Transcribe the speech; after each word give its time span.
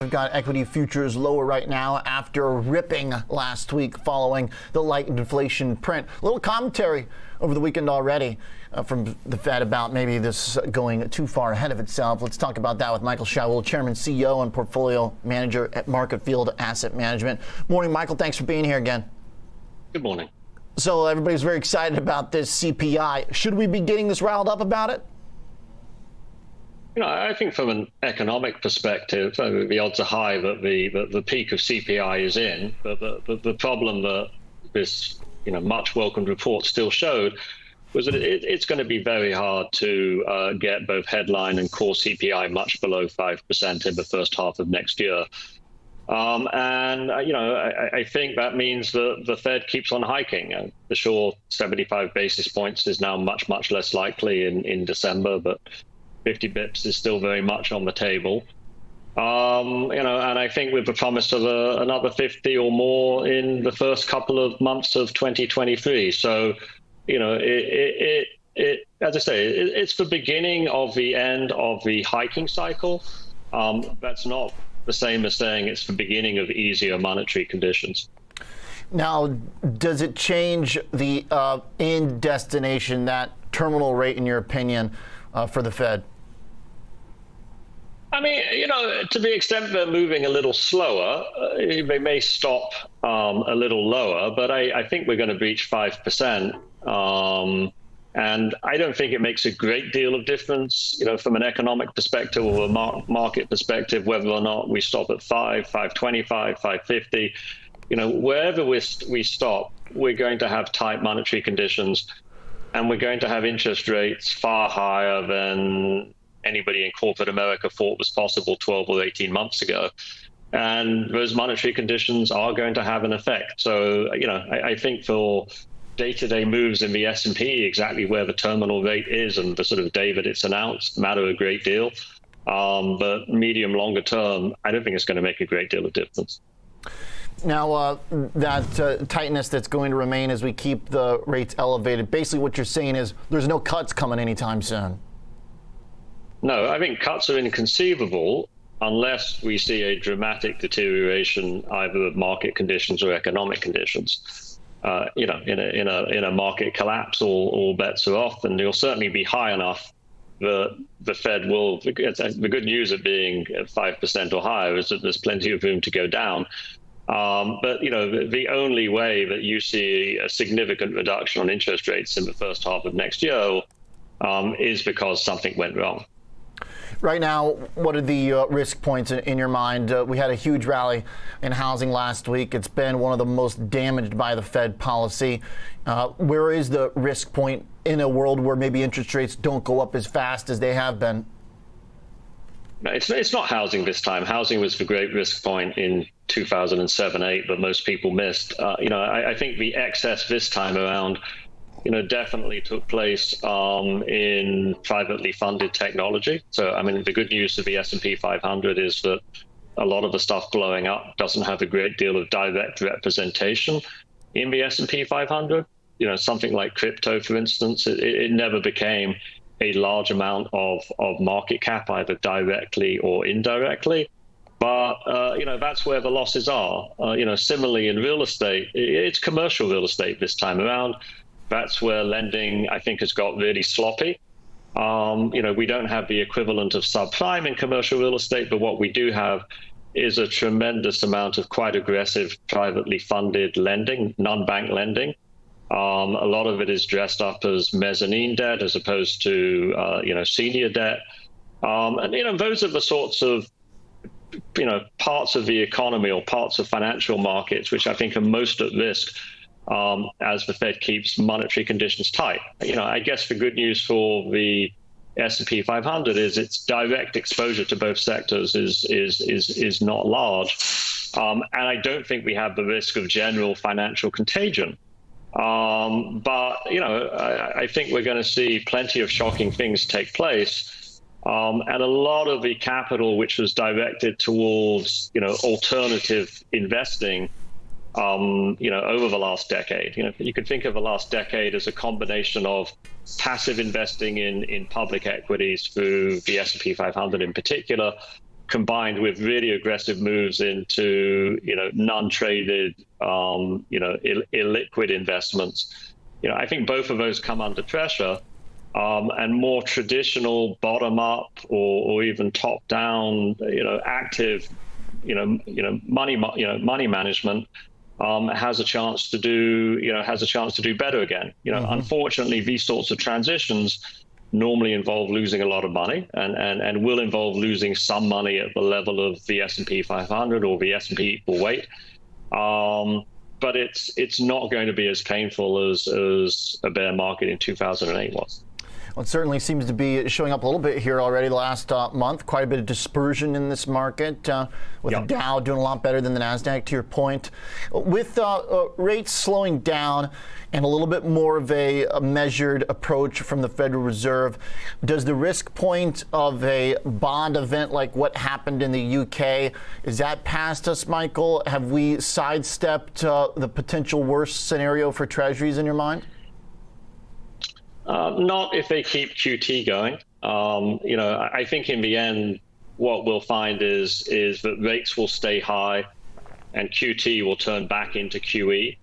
We've 0.00 0.12
got 0.12 0.32
equity 0.32 0.62
futures 0.62 1.16
lower 1.16 1.44
right 1.44 1.68
now 1.68 2.02
after 2.06 2.52
ripping 2.52 3.12
last 3.28 3.72
week 3.72 3.98
following 4.04 4.48
the 4.72 4.80
light 4.80 5.08
inflation 5.08 5.74
print. 5.74 6.06
A 6.22 6.24
little 6.24 6.38
commentary 6.38 7.08
over 7.40 7.52
the 7.52 7.58
weekend 7.58 7.90
already 7.90 8.38
uh, 8.72 8.84
from 8.84 9.16
the 9.26 9.36
Fed 9.36 9.60
about 9.60 9.92
maybe 9.92 10.18
this 10.18 10.56
going 10.70 11.10
too 11.10 11.26
far 11.26 11.50
ahead 11.50 11.72
of 11.72 11.80
itself. 11.80 12.22
Let's 12.22 12.36
talk 12.36 12.58
about 12.58 12.78
that 12.78 12.92
with 12.92 13.02
Michael 13.02 13.24
Shaoul, 13.24 13.60
Chairman, 13.60 13.94
CEO, 13.94 14.44
and 14.44 14.52
Portfolio 14.52 15.12
Manager 15.24 15.68
at 15.72 15.86
Marketfield 15.86 16.54
Asset 16.60 16.94
Management. 16.94 17.40
Morning, 17.68 17.90
Michael. 17.90 18.14
Thanks 18.14 18.36
for 18.36 18.44
being 18.44 18.64
here 18.64 18.78
again. 18.78 19.04
Good 19.92 20.04
morning. 20.04 20.28
So 20.76 21.06
everybody's 21.06 21.42
very 21.42 21.56
excited 21.56 21.98
about 21.98 22.30
this 22.30 22.62
CPI. 22.62 23.34
Should 23.34 23.54
we 23.54 23.66
be 23.66 23.80
getting 23.80 24.06
this 24.06 24.22
riled 24.22 24.48
up 24.48 24.60
about 24.60 24.90
it? 24.90 25.04
You 26.96 27.02
know, 27.02 27.08
I 27.08 27.32
think 27.34 27.54
from 27.54 27.68
an 27.68 27.90
economic 28.02 28.60
perspective, 28.60 29.36
the 29.36 29.78
odds 29.78 30.00
are 30.00 30.04
high 30.04 30.38
that 30.38 30.62
the, 30.62 30.88
the, 30.88 31.06
the 31.06 31.22
peak 31.22 31.52
of 31.52 31.60
CPI 31.60 32.22
is 32.22 32.36
in. 32.36 32.74
But 32.82 32.98
the, 32.98 33.22
the, 33.26 33.36
the, 33.36 33.54
problem 33.54 34.02
that 34.02 34.30
this 34.72 35.20
you 35.44 35.52
know 35.52 35.60
much 35.60 35.94
welcomed 35.94 36.28
report 36.28 36.66
still 36.66 36.90
showed 36.90 37.38
was 37.92 38.06
that 38.06 38.16
it, 38.16 38.44
it's 38.44 38.66
going 38.66 38.78
to 38.80 38.84
be 38.84 39.02
very 39.02 39.32
hard 39.32 39.72
to 39.72 40.24
uh, 40.26 40.52
get 40.54 40.86
both 40.86 41.06
headline 41.06 41.58
and 41.58 41.70
core 41.70 41.94
CPI 41.94 42.50
much 42.50 42.80
below 42.80 43.06
five 43.06 43.46
percent 43.46 43.86
in 43.86 43.94
the 43.94 44.04
first 44.04 44.34
half 44.34 44.58
of 44.58 44.68
next 44.68 44.98
year. 44.98 45.24
Um, 46.08 46.48
and 46.54 47.10
uh, 47.10 47.18
you 47.18 47.34
know, 47.34 47.54
I, 47.54 47.98
I, 47.98 48.04
think 48.04 48.36
that 48.36 48.56
means 48.56 48.92
that 48.92 49.24
the 49.26 49.36
Fed 49.36 49.66
keeps 49.66 49.92
on 49.92 50.00
hiking. 50.00 50.54
Uh, 50.54 50.68
for 50.88 50.94
sure, 50.94 51.34
75 51.50 52.14
basis 52.14 52.48
points 52.48 52.86
is 52.86 52.98
now 52.98 53.18
much 53.18 53.46
much 53.46 53.70
less 53.70 53.92
likely 53.92 54.46
in 54.46 54.64
in 54.64 54.86
December, 54.86 55.38
but 55.38 55.60
50 56.28 56.50
bips 56.50 56.84
is 56.84 56.94
still 56.94 57.20
very 57.20 57.40
much 57.40 57.72
on 57.72 57.86
the 57.86 57.92
table. 57.92 58.44
Um, 59.16 59.90
you 59.90 60.02
know, 60.02 60.20
and 60.20 60.38
I 60.38 60.46
think 60.46 60.74
with 60.74 60.84
the 60.84 60.92
promise 60.92 61.32
of 61.32 61.42
a, 61.42 61.78
another 61.80 62.10
50 62.10 62.54
or 62.58 62.70
more 62.70 63.26
in 63.26 63.62
the 63.62 63.72
first 63.72 64.08
couple 64.08 64.38
of 64.38 64.60
months 64.60 64.94
of 64.94 65.14
2023. 65.14 66.12
So, 66.12 66.52
you 67.06 67.18
know, 67.18 67.32
it, 67.32 67.40
it, 67.42 67.94
it, 68.12 68.28
it 68.56 68.88
as 69.00 69.16
I 69.16 69.20
say, 69.20 69.46
it, 69.46 69.68
it's 69.68 69.96
the 69.96 70.04
beginning 70.04 70.68
of 70.68 70.94
the 70.94 71.14
end 71.14 71.50
of 71.52 71.82
the 71.84 72.02
hiking 72.02 72.46
cycle. 72.46 73.02
Um, 73.54 73.96
that's 74.02 74.26
not 74.26 74.52
the 74.84 74.92
same 74.92 75.24
as 75.24 75.34
saying 75.34 75.66
it's 75.66 75.86
the 75.86 75.94
beginning 75.94 76.36
of 76.38 76.50
easier 76.50 76.98
monetary 76.98 77.46
conditions. 77.46 78.10
Now, 78.92 79.28
does 79.78 80.02
it 80.02 80.14
change 80.14 80.78
the 80.92 81.24
uh, 81.30 81.60
in 81.78 82.20
destination, 82.20 83.06
that 83.06 83.30
terminal 83.50 83.94
rate, 83.94 84.18
in 84.18 84.26
your 84.26 84.38
opinion, 84.38 84.92
uh, 85.32 85.46
for 85.46 85.62
the 85.62 85.70
Fed? 85.70 86.04
I 88.12 88.20
mean, 88.20 88.42
you 88.52 88.66
know, 88.66 89.02
to 89.10 89.18
the 89.18 89.34
extent 89.34 89.72
they're 89.72 89.86
moving 89.86 90.24
a 90.24 90.28
little 90.28 90.54
slower, 90.54 91.24
uh, 91.38 91.56
they 91.56 91.98
may 91.98 92.20
stop 92.20 92.70
um, 93.02 93.44
a 93.46 93.54
little 93.54 93.88
lower, 93.88 94.34
but 94.34 94.50
I, 94.50 94.80
I 94.80 94.88
think 94.88 95.06
we're 95.06 95.16
going 95.16 95.28
to 95.28 95.38
reach 95.38 95.70
5%. 95.70 96.54
Um, 96.86 97.70
and 98.14 98.54
I 98.64 98.76
don't 98.78 98.96
think 98.96 99.12
it 99.12 99.20
makes 99.20 99.44
a 99.44 99.52
great 99.52 99.92
deal 99.92 100.14
of 100.14 100.24
difference, 100.24 100.96
you 100.98 101.04
know, 101.04 101.18
from 101.18 101.36
an 101.36 101.42
economic 101.42 101.94
perspective 101.94 102.44
or 102.44 102.64
a 102.64 102.68
mar- 102.68 103.02
market 103.08 103.50
perspective, 103.50 104.06
whether 104.06 104.28
or 104.28 104.40
not 104.40 104.70
we 104.70 104.80
stop 104.80 105.10
at 105.10 105.22
5, 105.22 105.66
525, 105.66 106.58
550. 106.58 107.34
You 107.90 107.96
know, 107.96 108.08
wherever 108.08 108.64
we, 108.64 108.80
we 109.10 109.22
stop, 109.22 109.70
we're 109.92 110.14
going 110.14 110.38
to 110.38 110.48
have 110.48 110.72
tight 110.72 111.02
monetary 111.02 111.42
conditions 111.42 112.06
and 112.74 112.88
we're 112.88 112.96
going 112.96 113.20
to 113.20 113.28
have 113.28 113.44
interest 113.44 113.88
rates 113.88 114.32
far 114.32 114.68
higher 114.68 115.26
than 115.26 116.14
anybody 116.48 116.84
in 116.84 116.90
corporate 116.92 117.28
America 117.28 117.70
thought 117.70 117.98
was 117.98 118.10
possible 118.10 118.56
12 118.56 118.88
or 118.88 119.02
18 119.02 119.30
months 119.30 119.62
ago. 119.62 119.90
And 120.52 121.10
those 121.12 121.34
monetary 121.34 121.74
conditions 121.74 122.30
are 122.30 122.54
going 122.54 122.74
to 122.74 122.82
have 122.82 123.04
an 123.04 123.12
effect. 123.12 123.60
So, 123.60 124.12
you 124.14 124.26
know, 124.26 124.42
I, 124.50 124.70
I 124.70 124.76
think 124.76 125.04
for 125.04 125.46
day-to-day 125.96 126.44
moves 126.46 126.80
in 126.80 126.92
the 126.92 127.04
S&P, 127.04 127.64
exactly 127.64 128.06
where 128.06 128.24
the 128.24 128.32
terminal 128.32 128.82
rate 128.82 129.08
is 129.08 129.36
and 129.36 129.56
the 129.56 129.64
sort 129.64 129.80
of 129.80 129.92
day 129.92 130.12
that 130.12 130.26
it's 130.26 130.44
announced 130.44 130.98
matter 130.98 131.26
a 131.26 131.34
great 131.34 131.64
deal. 131.64 131.90
Um, 132.46 132.98
but 132.98 133.28
medium, 133.28 133.74
longer 133.74 134.00
term, 134.00 134.54
I 134.64 134.70
don't 134.70 134.82
think 134.82 134.96
it's 134.96 135.04
going 135.04 135.16
to 135.16 135.22
make 135.22 135.40
a 135.42 135.46
great 135.46 135.68
deal 135.68 135.84
of 135.84 135.92
difference. 135.92 136.40
Now, 137.44 137.72
uh, 137.72 137.98
that 138.36 138.80
uh, 138.80 138.96
tightness 139.06 139.48
that's 139.48 139.68
going 139.68 139.90
to 139.90 139.96
remain 139.96 140.30
as 140.30 140.42
we 140.42 140.52
keep 140.52 140.88
the 140.88 141.20
rates 141.26 141.54
elevated, 141.58 142.10
basically 142.10 142.40
what 142.40 142.56
you're 142.56 142.64
saying 142.64 142.96
is 142.96 143.14
there's 143.30 143.46
no 143.46 143.60
cuts 143.60 143.92
coming 143.92 144.18
anytime 144.18 144.62
soon. 144.62 144.98
No, 146.42 146.70
I 146.70 146.78
think 146.78 147.00
cuts 147.00 147.28
are 147.30 147.38
inconceivable 147.38 148.48
unless 148.80 149.42
we 149.42 149.58
see 149.58 149.82
a 149.82 149.98
dramatic 149.98 150.60
deterioration 150.60 151.64
either 151.70 152.04
of 152.04 152.16
market 152.16 152.54
conditions 152.54 153.02
or 153.02 153.12
economic 153.12 153.60
conditions. 153.60 154.60
Uh, 154.84 155.06
you 155.16 155.26
know, 155.26 155.40
in 155.44 155.58
a 155.58 155.68
in 155.70 155.88
a 155.88 156.04
in 156.04 156.22
a 156.22 156.30
market 156.30 156.74
collapse, 156.74 157.20
all, 157.20 157.48
all 157.48 157.74
bets 157.74 158.06
are 158.06 158.14
off, 158.14 158.44
and 158.44 158.60
you'll 158.60 158.72
certainly 158.72 159.08
be 159.08 159.24
high 159.24 159.52
enough 159.52 159.92
that 160.40 160.78
the 161.00 161.14
Fed 161.14 161.48
will. 161.48 161.80
The 161.80 161.92
good 161.92 162.64
news 162.64 162.92
of 162.92 163.02
being 163.02 163.44
five 163.66 163.98
percent 163.98 164.32
or 164.32 164.40
higher 164.40 164.76
is 164.76 164.88
that 164.90 165.02
there's 165.02 165.16
plenty 165.16 165.50
of 165.50 165.64
room 165.64 165.80
to 165.80 165.90
go 165.90 166.06
down. 166.06 166.46
Um, 167.08 167.58
but 167.62 167.82
you 167.82 167.90
know, 167.90 168.08
the, 168.08 168.26
the, 168.26 168.48
only 168.48 168.88
way 168.88 169.24
that 169.24 169.42
you 169.42 169.60
see 169.60 170.18
a 170.22 170.28
significant 170.28 170.94
reduction 170.94 171.40
on 171.40 171.48
interest 171.48 171.88
rates 171.88 172.18
in 172.18 172.26
the 172.26 172.34
first 172.34 172.64
half 172.64 172.84
of 172.84 172.92
next 172.92 173.22
year 173.22 173.62
um, 174.20 174.54
is 174.56 174.82
because 174.82 175.24
something 175.24 175.56
went 175.56 175.74
wrong. 175.74 176.04
Right 177.00 177.20
now, 177.20 177.50
what 177.76 177.94
are 177.94 178.00
the 178.00 178.32
uh, 178.32 178.46
risk 178.46 178.82
points 178.82 179.12
in, 179.12 179.20
in 179.20 179.38
your 179.38 179.48
mind? 179.48 179.92
Uh, 179.92 180.04
we 180.06 180.18
had 180.18 180.32
a 180.32 180.34
huge 180.34 180.66
rally 180.66 181.04
in 181.42 181.52
housing 181.52 181.92
last 181.92 182.26
week. 182.26 182.56
It's 182.56 182.66
been 182.66 182.98
one 182.98 183.12
of 183.12 183.18
the 183.18 183.24
most 183.24 183.70
damaged 183.70 184.18
by 184.18 184.34
the 184.34 184.42
Fed 184.42 184.80
policy. 184.80 185.40
Uh, 185.86 186.08
where 186.08 186.50
is 186.50 186.68
the 186.68 186.90
risk 186.96 187.32
point 187.32 187.64
in 187.84 188.00
a 188.00 188.08
world 188.08 188.40
where 188.40 188.56
maybe 188.56 188.82
interest 188.82 189.14
rates 189.14 189.36
don't 189.36 189.62
go 189.62 189.78
up 189.78 189.94
as 189.94 190.08
fast 190.08 190.50
as 190.50 190.58
they 190.58 190.74
have 190.74 190.98
been? 190.98 191.24
It's, 192.84 193.08
it's 193.10 193.32
not 193.32 193.46
housing 193.46 193.84
this 193.84 194.00
time. 194.00 194.24
Housing 194.24 194.60
was 194.60 194.76
the 194.76 194.84
great 194.84 195.14
risk 195.14 195.44
point 195.44 195.78
in 195.78 196.04
2007 196.26 197.22
8 197.22 197.44
but 197.46 197.60
most 197.60 197.86
people 197.86 198.10
missed. 198.10 198.58
Uh, 198.58 198.74
you 198.80 198.88
know, 198.88 199.00
I, 199.00 199.30
I 199.30 199.34
think 199.36 199.58
the 199.58 199.76
excess 199.76 200.26
this 200.26 200.50
time 200.50 200.76
around 200.76 201.18
you 201.84 201.90
know, 201.90 202.02
definitely 202.02 202.60
took 202.60 202.86
place 202.88 203.42
um, 203.44 204.02
in 204.04 204.74
privately 204.84 205.32
funded 205.32 205.72
technology. 205.72 206.42
So, 206.50 206.72
I 206.72 206.82
mean, 206.82 207.02
the 207.04 207.12
good 207.12 207.30
news 207.30 207.58
of 207.58 207.64
the 207.64 207.76
S&P 207.76 208.16
500 208.16 208.78
is 208.78 209.00
that 209.02 209.20
a 209.76 209.84
lot 209.84 210.04
of 210.04 210.12
the 210.12 210.18
stuff 210.18 210.50
blowing 210.50 210.86
up 210.86 211.16
doesn't 211.18 211.42
have 211.42 211.62
a 211.62 211.66
great 211.66 211.96
deal 211.96 212.16
of 212.16 212.28
direct 212.30 212.80
representation 212.80 213.80
in 214.34 214.50
the 214.50 214.62
S&P 214.62 215.04
500. 215.04 215.64
You 215.98 216.06
know, 216.06 216.16
something 216.16 216.52
like 216.52 216.74
crypto, 216.74 217.20
for 217.20 217.36
instance, 217.36 217.86
it, 217.86 218.00
it 218.00 218.30
never 218.30 218.60
became 218.60 219.14
a 219.60 219.72
large 219.72 220.10
amount 220.10 220.48
of, 220.52 220.82
of 220.98 221.20
market 221.20 221.60
cap, 221.60 221.90
either 221.90 222.14
directly 222.16 222.98
or 222.98 223.26
indirectly. 223.26 224.08
But 224.60 224.94
uh, 225.06 225.34
you 225.38 225.44
know 225.44 225.56
that's 225.56 225.86
where 225.86 226.00
the 226.00 226.10
losses 226.10 226.48
are. 226.48 226.88
Uh, 227.00 227.12
you 227.12 227.24
know, 227.24 227.36
similarly 227.36 227.88
in 227.88 227.96
real 227.96 228.22
estate, 228.22 228.68
it's 228.74 229.20
commercial 229.20 229.70
real 229.70 229.84
estate 229.84 230.18
this 230.18 230.34
time 230.34 230.60
around 230.60 230.96
that's 231.48 231.80
where 231.80 232.04
lending, 232.04 232.68
I 232.68 232.78
think, 232.78 233.00
has 233.00 233.12
got 233.12 233.36
really 233.36 233.62
sloppy. 233.62 234.20
Um, 234.76 235.34
you 235.34 235.42
know, 235.42 235.52
we 235.52 235.66
don't 235.66 235.86
have 235.86 236.06
the 236.08 236.20
equivalent 236.20 236.74
of 236.74 236.84
subprime 236.84 237.46
in 237.46 237.54
commercial 237.54 237.98
real 237.98 238.14
estate, 238.14 238.50
but 238.50 238.60
what 238.60 238.78
we 238.78 238.90
do 238.90 239.10
have 239.10 239.42
is 239.94 240.18
a 240.18 240.28
tremendous 240.28 241.02
amount 241.02 241.38
of 241.38 241.48
quite 241.48 241.74
aggressive 241.74 242.36
privately 242.48 242.98
funded 242.98 243.56
lending, 243.56 244.14
non-bank 244.18 244.70
lending. 244.70 245.14
Um, 245.70 246.14
a 246.14 246.24
lot 246.24 246.46
of 246.46 246.60
it 246.60 246.70
is 246.70 246.86
dressed 246.86 247.20
up 247.20 247.44
as 247.44 247.72
mezzanine 247.74 248.36
debt 248.36 248.62
as 248.62 248.76
opposed 248.76 249.22
to, 249.22 249.74
uh, 249.76 250.00
you 250.04 250.14
know, 250.14 250.24
senior 250.24 250.68
debt. 250.68 251.00
Um, 251.62 251.98
and, 251.98 252.14
you 252.14 252.24
know, 252.24 252.36
those 252.36 252.62
are 252.62 252.68
the 252.68 252.80
sorts 252.80 253.22
of, 253.22 253.46
you 254.56 254.64
know, 254.64 254.84
parts 254.98 255.34
of 255.34 255.46
the 255.46 255.58
economy 255.58 256.10
or 256.10 256.22
parts 256.22 256.58
of 256.58 256.68
financial 256.68 257.18
markets 257.18 257.70
which 257.70 257.86
I 257.86 257.94
think 257.94 258.16
are 258.16 258.20
most 258.20 258.60
at 258.60 258.72
risk 258.72 259.16
um, 259.70 260.10
as 260.20 260.46
the 260.46 260.54
Fed 260.54 260.80
keeps 260.80 261.18
monetary 261.18 261.64
conditions 261.64 262.10
tight. 262.10 262.40
You 262.62 262.76
know, 262.76 262.84
I 262.84 263.00
guess 263.00 263.28
the 263.28 263.34
good 263.34 263.54
news 263.54 263.84
for 263.84 264.30
the 264.30 264.72
S&P 265.16 265.62
500 265.62 266.16
is 266.16 266.38
its 266.38 266.64
direct 266.64 267.16
exposure 267.16 267.64
to 267.64 267.76
both 267.76 267.98
sectors 267.98 268.54
is 268.54 268.84
is 268.88 269.20
is 269.20 269.50
is 269.50 269.82
not 269.82 270.06
large, 270.06 270.56
um, 271.16 271.42
and 271.52 271.66
I 271.66 271.76
don't 271.76 272.06
think 272.06 272.24
we 272.24 272.34
have 272.34 272.56
the 272.56 272.64
risk 272.64 272.96
of 272.96 273.08
general 273.08 273.54
financial 273.54 274.10
contagion. 274.10 274.78
Um, 275.34 276.20
but 276.20 276.58
you 276.70 276.80
know, 276.80 277.08
I, 277.08 277.62
I 277.62 277.66
think 277.66 277.92
we're 277.92 278.02
going 278.02 278.16
to 278.16 278.24
see 278.24 278.60
plenty 278.60 279.00
of 279.00 279.10
shocking 279.10 279.50
things 279.50 279.86
take 279.86 280.14
place, 280.14 281.00
um, 281.26 281.62
and 281.66 281.82
a 281.82 281.86
lot 281.86 282.28
of 282.28 282.42
the 282.42 282.54
capital 282.54 283.18
which 283.18 283.38
was 283.38 283.52
directed 283.52 284.20
towards 284.20 285.10
you 285.14 285.20
know 285.20 285.34
alternative 285.42 286.30
investing 286.52 287.28
um, 287.94 288.56
you 288.58 288.70
know, 288.70 288.80
over 288.82 289.08
the 289.08 289.18
last 289.18 289.48
decade. 289.48 289.96
You 289.96 290.04
know, 290.04 290.12
you 290.18 290.32
could 290.32 290.46
think 290.46 290.64
of 290.64 290.74
the 290.74 290.80
last 290.80 291.10
decade 291.10 291.54
as 291.54 291.66
a 291.66 291.72
combination 291.72 292.46
of 292.46 292.72
passive 293.18 293.58
investing 293.58 294.18
in 294.18 294.44
in 294.44 294.66
public 294.66 295.06
equities 295.06 295.70
through 295.72 296.20
the 296.20 296.38
S&P 296.38 296.74
500 296.74 297.22
in 297.22 297.32
particular, 297.32 297.92
combined 298.48 299.00
with 299.00 299.20
really 299.20 299.50
aggressive 299.52 300.00
moves 300.00 300.40
into 300.40 301.38
you 301.42 301.56
know 301.56 301.70
non-traded, 301.72 302.74
um, 303.00 303.64
you 303.70 303.80
know 303.80 303.96
Ill- 304.04 304.22
illiquid 304.34 304.90
investments. 304.90 305.72
You 306.22 306.28
know, 306.28 306.36
I 306.36 306.46
think 306.46 306.66
both 306.66 306.90
of 306.90 306.98
those 306.98 307.20
come 307.20 307.40
under 307.40 307.62
pressure. 307.62 308.18
Um, 308.74 309.10
and 309.16 309.34
more 309.34 309.62
traditional 309.62 310.58
bottom-up 310.60 311.30
or, 311.48 311.90
or 311.90 312.02
even 312.04 312.30
top-down, 312.30 313.34
you 313.40 313.64
know, 313.64 313.80
active, 313.84 314.46
you 315.02 315.14
know, 315.14 315.38
you 315.46 315.62
know, 315.62 315.80
money, 315.84 316.22
you 316.36 316.46
know, 316.46 316.58
money 316.58 316.86
management 316.86 317.48
um, 318.00 318.28
has 318.28 318.60
a 318.60 318.64
chance 318.64 319.10
to 319.10 319.18
do, 319.18 319.78
you 319.82 319.92
know, 319.92 320.02
has 320.02 320.22
a 320.22 320.26
chance 320.26 320.54
to 320.56 320.62
do 320.62 320.74
better 320.74 321.00
again. 321.00 321.32
You 321.42 321.52
know, 321.52 321.62
mm-hmm. 321.62 321.72
unfortunately, 321.72 322.40
these 322.40 322.64
sorts 322.64 322.90
of 322.90 322.98
transitions 322.98 323.80
normally 324.32 324.72
involve 324.72 325.10
losing 325.10 325.40
a 325.40 325.46
lot 325.46 325.64
of 325.64 325.72
money 325.72 326.06
and, 326.14 326.34
and, 326.36 326.60
and 326.60 326.84
will 326.84 327.00
involve 327.00 327.36
losing 327.36 327.74
some 327.74 328.08
money 328.08 328.38
at 328.38 328.52
the 328.54 328.60
level 328.60 329.00
of 329.00 329.24
the 329.26 329.40
S&P 329.40 329.82
500 329.82 330.44
or 330.44 330.58
the 330.58 330.74
S&P 330.74 331.14
equal 331.14 331.42
weight. 331.42 331.66
Um, 332.32 333.04
but 333.40 333.56
it's 333.56 333.96
it's 333.96 334.20
not 334.20 334.50
going 334.50 334.66
to 334.66 334.72
be 334.72 334.88
as 334.88 335.00
painful 335.00 335.70
as, 335.70 335.86
as 335.86 336.56
a 336.64 336.70
bear 336.70 336.92
market 336.92 337.28
in 337.28 337.38
2008 337.38 338.12
was. 338.12 338.42
Well, 338.94 339.02
it 339.02 339.08
certainly 339.08 339.38
seems 339.38 339.66
to 339.66 339.72
be 339.72 340.08
showing 340.08 340.32
up 340.32 340.42
a 340.42 340.46
little 340.46 340.60
bit 340.60 340.78
here 340.78 341.00
already 341.00 341.28
the 341.28 341.34
last 341.34 341.70
uh, 341.72 341.90
month. 341.90 342.26
Quite 342.26 342.44
a 342.44 342.46
bit 342.46 342.58
of 342.58 342.66
dispersion 342.66 343.36
in 343.36 343.48
this 343.48 343.66
market, 343.66 344.28
uh, 344.28 344.48
with 344.82 344.92
yep. 344.92 345.02
the 345.02 345.14
Dow 345.14 345.40
doing 345.40 345.58
a 345.58 345.62
lot 345.62 345.82
better 345.82 346.00
than 346.00 346.14
the 346.14 346.20
Nasdaq. 346.20 346.64
To 346.66 346.72
your 346.74 346.82
point, 346.82 347.30
with 347.72 348.18
uh, 348.18 348.38
uh, 348.38 348.68
rates 348.76 349.12
slowing 349.12 349.60
down 349.60 350.10
and 350.52 350.64
a 350.64 350.68
little 350.68 350.86
bit 350.86 351.04
more 351.04 351.36
of 351.36 351.50
a, 351.50 351.84
a, 351.86 352.00
measured 352.00 352.64
approach 352.70 353.20
from 353.20 353.42
the 353.42 353.48
Federal 353.48 353.82
Reserve, 353.82 354.38
does 354.84 355.04
the 355.04 355.14
risk 355.14 355.54
point 355.54 356.04
of 356.12 356.42
a 356.42 356.76
bond 356.86 357.36
event 357.36 357.70
like 357.70 357.94
what 357.94 358.16
happened 358.16 358.62
in 358.62 358.72
the 358.72 358.96
UK 358.96 359.52
is 359.84 359.98
that 359.98 360.24
past 360.24 360.68
us, 360.68 360.86
Michael? 360.86 361.42
Have 361.46 361.70
we 361.70 362.00
sidestepped 362.00 363.04
uh, 363.04 363.28
the 363.36 363.48
potential 363.48 364.02
worst 364.02 364.46
scenario 364.46 364.90
for 364.90 365.06
Treasuries 365.06 365.58
in 365.58 365.66
your 365.66 365.74
mind? 365.74 366.04
Uh, 367.88 368.14
not 368.18 368.54
if 368.54 368.68
they 368.68 368.82
keep 368.82 369.14
QT 369.14 369.66
going. 369.66 369.94
Um, 370.22 370.78
you 370.84 370.96
know, 370.96 371.12
I, 371.12 371.38
I 371.38 371.44
think 371.46 371.70
in 371.70 371.80
the 371.80 371.96
end, 371.96 372.38
what 372.76 373.06
we'll 373.06 373.20
find 373.20 373.62
is 373.62 374.06
is 374.08 374.42
that 374.42 374.60
rates 374.60 374.96
will 374.96 375.08
stay 375.08 375.40
high, 375.40 375.86
and 376.52 376.70
QT 376.70 377.24
will 377.24 377.36
turn 377.36 377.66
back 377.66 377.96
into 377.96 378.20
QE. 378.20 378.76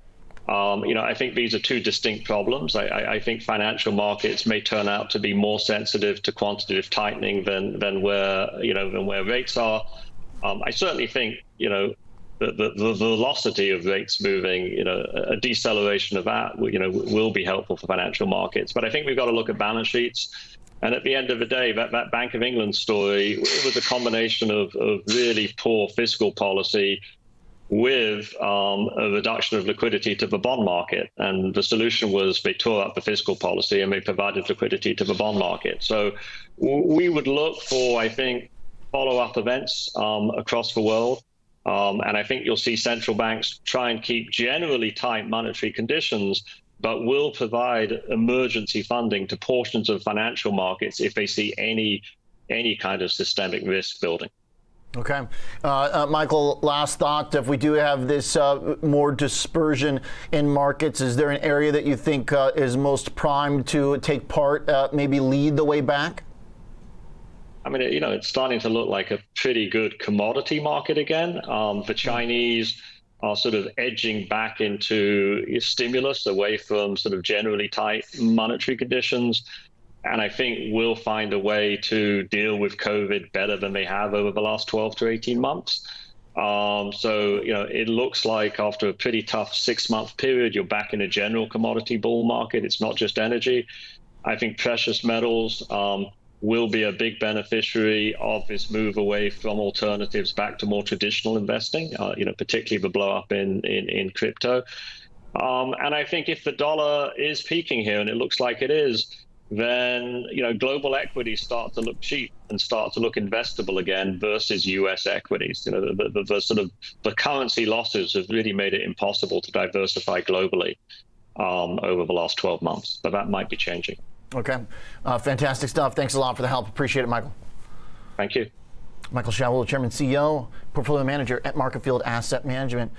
Um, 0.49 0.85
you 0.85 0.95
know, 0.95 1.01
I 1.01 1.13
think 1.13 1.35
these 1.35 1.53
are 1.53 1.59
two 1.59 1.79
distinct 1.79 2.25
problems. 2.25 2.75
I, 2.75 2.85
I, 2.85 3.11
I, 3.13 3.19
think 3.19 3.41
financial 3.41 3.91
markets 3.91 4.45
may 4.45 4.61
turn 4.61 4.87
out 4.87 5.09
to 5.11 5.19
be 5.19 5.33
more 5.33 5.59
sensitive 5.59 6.21
to 6.21 6.31
quantitative 6.31 6.89
tightening 6.91 7.43
than 7.43 7.79
than 7.79 8.01
where 8.01 8.49
you 8.61 8.73
know 8.73 8.89
than 8.89 9.05
where 9.05 9.23
rates 9.23 9.55
are. 9.55 9.83
Um, 10.43 10.61
I 10.65 10.71
certainly 10.71 11.07
think 11.07 11.37
you 11.57 11.69
know 11.69 11.93
the, 12.39 12.47
the, 12.47 12.73
the, 12.75 12.93
velocity 12.93 13.69
of 13.69 13.85
rates 13.85 14.21
moving, 14.21 14.65
you 14.65 14.83
know, 14.83 15.05
a 15.27 15.37
deceleration 15.37 16.17
of 16.17 16.25
that, 16.25 16.57
you 16.59 16.79
know, 16.79 16.89
will 16.89 17.31
be 17.31 17.45
helpful 17.45 17.77
for 17.77 17.87
financial 17.87 18.27
markets. 18.27 18.73
But 18.73 18.83
I 18.83 18.89
think 18.89 19.05
we've 19.05 19.15
got 19.15 19.25
to 19.25 19.31
look 19.31 19.49
at 19.49 19.57
balance 19.57 19.87
sheets. 19.87 20.57
And 20.81 20.93
at 20.93 21.03
the 21.03 21.15
end 21.15 21.29
of 21.29 21.39
the 21.39 21.45
day, 21.45 21.71
that, 21.71 21.91
that 21.93 22.11
Bank 22.11 22.33
of 22.33 22.43
England 22.43 22.75
story 22.75 23.37
was 23.37 23.77
a 23.77 23.81
combination 23.81 24.51
of, 24.51 24.75
of 24.75 25.01
really 25.07 25.53
poor 25.57 25.87
fiscal 25.89 26.33
policy 26.33 27.01
with 27.69 28.35
um, 28.41 28.89
a 28.97 29.09
reduction 29.11 29.57
of 29.57 29.65
liquidity 29.65 30.15
to 30.15 30.27
the 30.27 30.37
bond 30.37 30.65
market. 30.65 31.09
And 31.17 31.55
the 31.55 31.63
solution 31.63 32.11
was 32.11 32.41
they 32.43 32.53
tore 32.53 32.85
up 32.85 32.95
the 32.95 33.01
fiscal 33.01 33.35
policy 33.35 33.81
and 33.81 33.91
they 33.91 34.01
provided 34.01 34.47
liquidity 34.49 34.93
to 34.95 35.03
the 35.03 35.15
bond 35.15 35.39
market. 35.39 35.81
So 35.81 36.11
we 36.57 37.09
would 37.09 37.27
look 37.27 37.61
for, 37.63 37.99
I 37.99 38.09
think, 38.09 38.51
follow 38.91 39.17
up 39.17 39.37
events 39.37 39.89
um, 39.95 40.29
across 40.31 40.73
the 40.73 40.81
world. 40.81 41.23
Um, 41.65 42.01
and 42.01 42.15
I 42.15 42.23
think 42.23 42.45
you'll 42.45 42.57
see 42.57 42.75
central 42.75 43.15
banks 43.15 43.59
try 43.65 43.89
and 43.89 44.01
keep 44.01 44.29
generally 44.29 44.91
tight 44.91 45.27
monetary 45.27 45.71
conditions, 45.71 46.43
but 46.79 47.03
will 47.03 47.31
provide 47.31 48.03
emergency 48.09 48.83
funding 48.83 49.27
to 49.27 49.37
portions 49.37 49.89
of 49.89 50.03
financial 50.03 50.51
markets 50.51 50.99
if 50.99 51.13
they 51.13 51.25
see 51.25 51.53
any 51.57 52.03
any 52.49 52.75
kind 52.75 53.01
of 53.01 53.11
systemic 53.11 53.65
risk 53.65 53.99
building. 53.99 54.29
Okay. 54.95 55.27
Uh, 55.63 55.67
uh, 55.67 56.05
Michael, 56.07 56.59
last 56.61 56.99
thought. 56.99 57.33
If 57.35 57.47
we 57.47 57.57
do 57.57 57.73
have 57.73 58.07
this 58.07 58.35
uh, 58.35 58.75
more 58.81 59.11
dispersion 59.11 59.99
in 60.31 60.47
markets, 60.47 61.01
is 61.01 61.15
there 61.15 61.31
an 61.31 61.41
area 61.41 61.71
that 61.71 61.85
you 61.85 61.97
think 61.97 62.31
uh, 62.31 62.51
is 62.55 62.77
most 62.77 63.13
primed 63.15 63.67
to 63.67 63.97
take 63.97 64.27
part, 64.27 64.69
uh, 64.69 64.89
maybe 64.93 65.19
lead 65.19 65.57
the 65.57 65.65
way 65.65 65.81
back? 65.81 66.23
I 67.65 67.69
mean, 67.69 67.81
you 67.91 67.99
know, 67.99 68.11
it's 68.11 68.27
starting 68.27 68.59
to 68.59 68.69
look 68.69 68.87
like 68.87 69.09
a 69.09 69.19
pretty 69.35 69.69
good 69.69 69.97
commodity 69.97 70.59
market 70.59 70.99
again. 70.99 71.41
Um, 71.49 71.83
the 71.87 71.95
Chinese 71.95 72.79
are 73.23 73.35
sort 73.35 73.55
of 73.55 73.67
edging 73.77 74.27
back 74.27 74.61
into 74.61 75.59
stimulus 75.59 76.27
away 76.27 76.57
from 76.57 76.95
sort 76.95 77.15
of 77.15 77.23
generally 77.23 77.67
tight 77.67 78.05
monetary 78.19 78.77
conditions. 78.77 79.43
And 80.03 80.21
I 80.21 80.29
think 80.29 80.73
we'll 80.73 80.95
find 80.95 81.33
a 81.33 81.39
way 81.39 81.77
to 81.77 82.23
deal 82.23 82.57
with 82.57 82.77
COVID 82.77 83.31
better 83.31 83.57
than 83.57 83.73
they 83.73 83.85
have 83.85 84.13
over 84.13 84.31
the 84.31 84.41
last 84.41 84.67
12 84.67 84.97
to 84.97 85.07
18 85.07 85.41
months. 85.41 85.87
Um, 86.37 86.91
so, 86.91 87.41
you 87.41 87.53
know, 87.53 87.63
it 87.63 87.87
looks 87.87 88.25
like 88.25 88.59
after 88.59 88.89
a 88.89 88.93
pretty 88.93 89.23
tough 89.23 89.55
six 89.55 89.89
month 89.89 90.15
period, 90.17 90.53
you're 90.53 90.65
back 90.65 90.93
in 90.93 91.01
a 91.01 91.07
general 91.07 91.49
commodity 91.49 91.97
bull 91.97 92.25
market. 92.25 92.63
It's 92.63 92.81
not 92.81 92.95
just 92.95 93.17
energy. 93.17 93.65
I 94.23 94.35
think 94.35 94.59
precious 94.59 95.03
metals, 95.03 95.63
um, 95.71 96.07
will 96.45 96.67
be 96.67 96.83
a 96.83 96.91
big 96.91 97.19
beneficiary 97.19 98.15
of 98.19 98.45
this 98.47 98.69
move 98.69 98.97
away 98.97 99.29
from 99.29 99.59
alternatives 99.59 100.31
back 100.31 100.59
to 100.59 100.65
more 100.65 100.83
traditional 100.83 101.37
investing, 101.37 101.95
uh, 101.97 102.13
you 102.17 102.25
know, 102.25 102.33
particularly 102.37 102.81
the 102.81 102.89
blow 102.89 103.11
up 103.17 103.31
in, 103.31 103.61
in, 103.61 103.89
in 103.89 104.09
crypto. 104.11 104.63
Um, 105.41 105.73
and 105.81 105.93
I 105.93 106.05
think 106.05 106.29
if 106.29 106.43
the 106.43 106.51
dollar 106.51 107.11
is 107.17 107.41
peaking 107.41 107.81
here, 107.81 107.99
and 107.99 108.09
it 108.09 108.15
looks 108.15 108.39
like 108.39 108.61
it 108.61 108.71
is, 108.71 109.07
then 109.51 110.25
you 110.31 110.41
know 110.41 110.53
global 110.53 110.95
equities 110.95 111.41
start 111.41 111.73
to 111.73 111.81
look 111.81 111.99
cheap 112.01 112.31
and 112.49 112.59
start 112.59 112.93
to 112.93 112.99
look 112.99 113.15
investable 113.15 113.79
again 113.79 114.17
versus 114.19 114.65
U.S. 114.65 115.05
equities. 115.05 115.63
You 115.65 115.73
know, 115.73 115.81
the, 115.81 116.09
the, 116.09 116.23
the 116.23 116.41
sort 116.41 116.59
of 116.59 116.71
the 117.03 117.11
currency 117.11 117.65
losses 117.65 118.13
have 118.13 118.25
really 118.29 118.53
made 118.53 118.73
it 118.73 118.81
impossible 118.81 119.41
to 119.41 119.51
diversify 119.51 120.21
globally 120.21 120.77
um, 121.35 121.79
over 121.83 122.05
the 122.05 122.13
last 122.13 122.37
12 122.37 122.61
months, 122.61 122.99
but 123.03 123.11
that 123.11 123.29
might 123.29 123.49
be 123.49 123.57
changing. 123.57 123.97
Okay. 124.33 124.57
Uh, 125.03 125.17
fantastic 125.17 125.69
stuff. 125.69 125.95
Thanks 125.95 126.13
a 126.13 126.19
lot 126.19 126.35
for 126.35 126.41
the 126.41 126.47
help. 126.47 126.67
Appreciate 126.67 127.03
it, 127.03 127.07
Michael. 127.07 127.33
Thank 128.17 128.35
you. 128.35 128.49
Michael 129.11 129.31
Shaoul, 129.31 129.67
Chairman 129.67 129.89
CEO, 129.89 130.47
Portfolio 130.73 131.03
Manager 131.03 131.41
at 131.45 131.55
Marketfield 131.55 132.01
Asset 132.05 132.45
Management. 132.45 132.91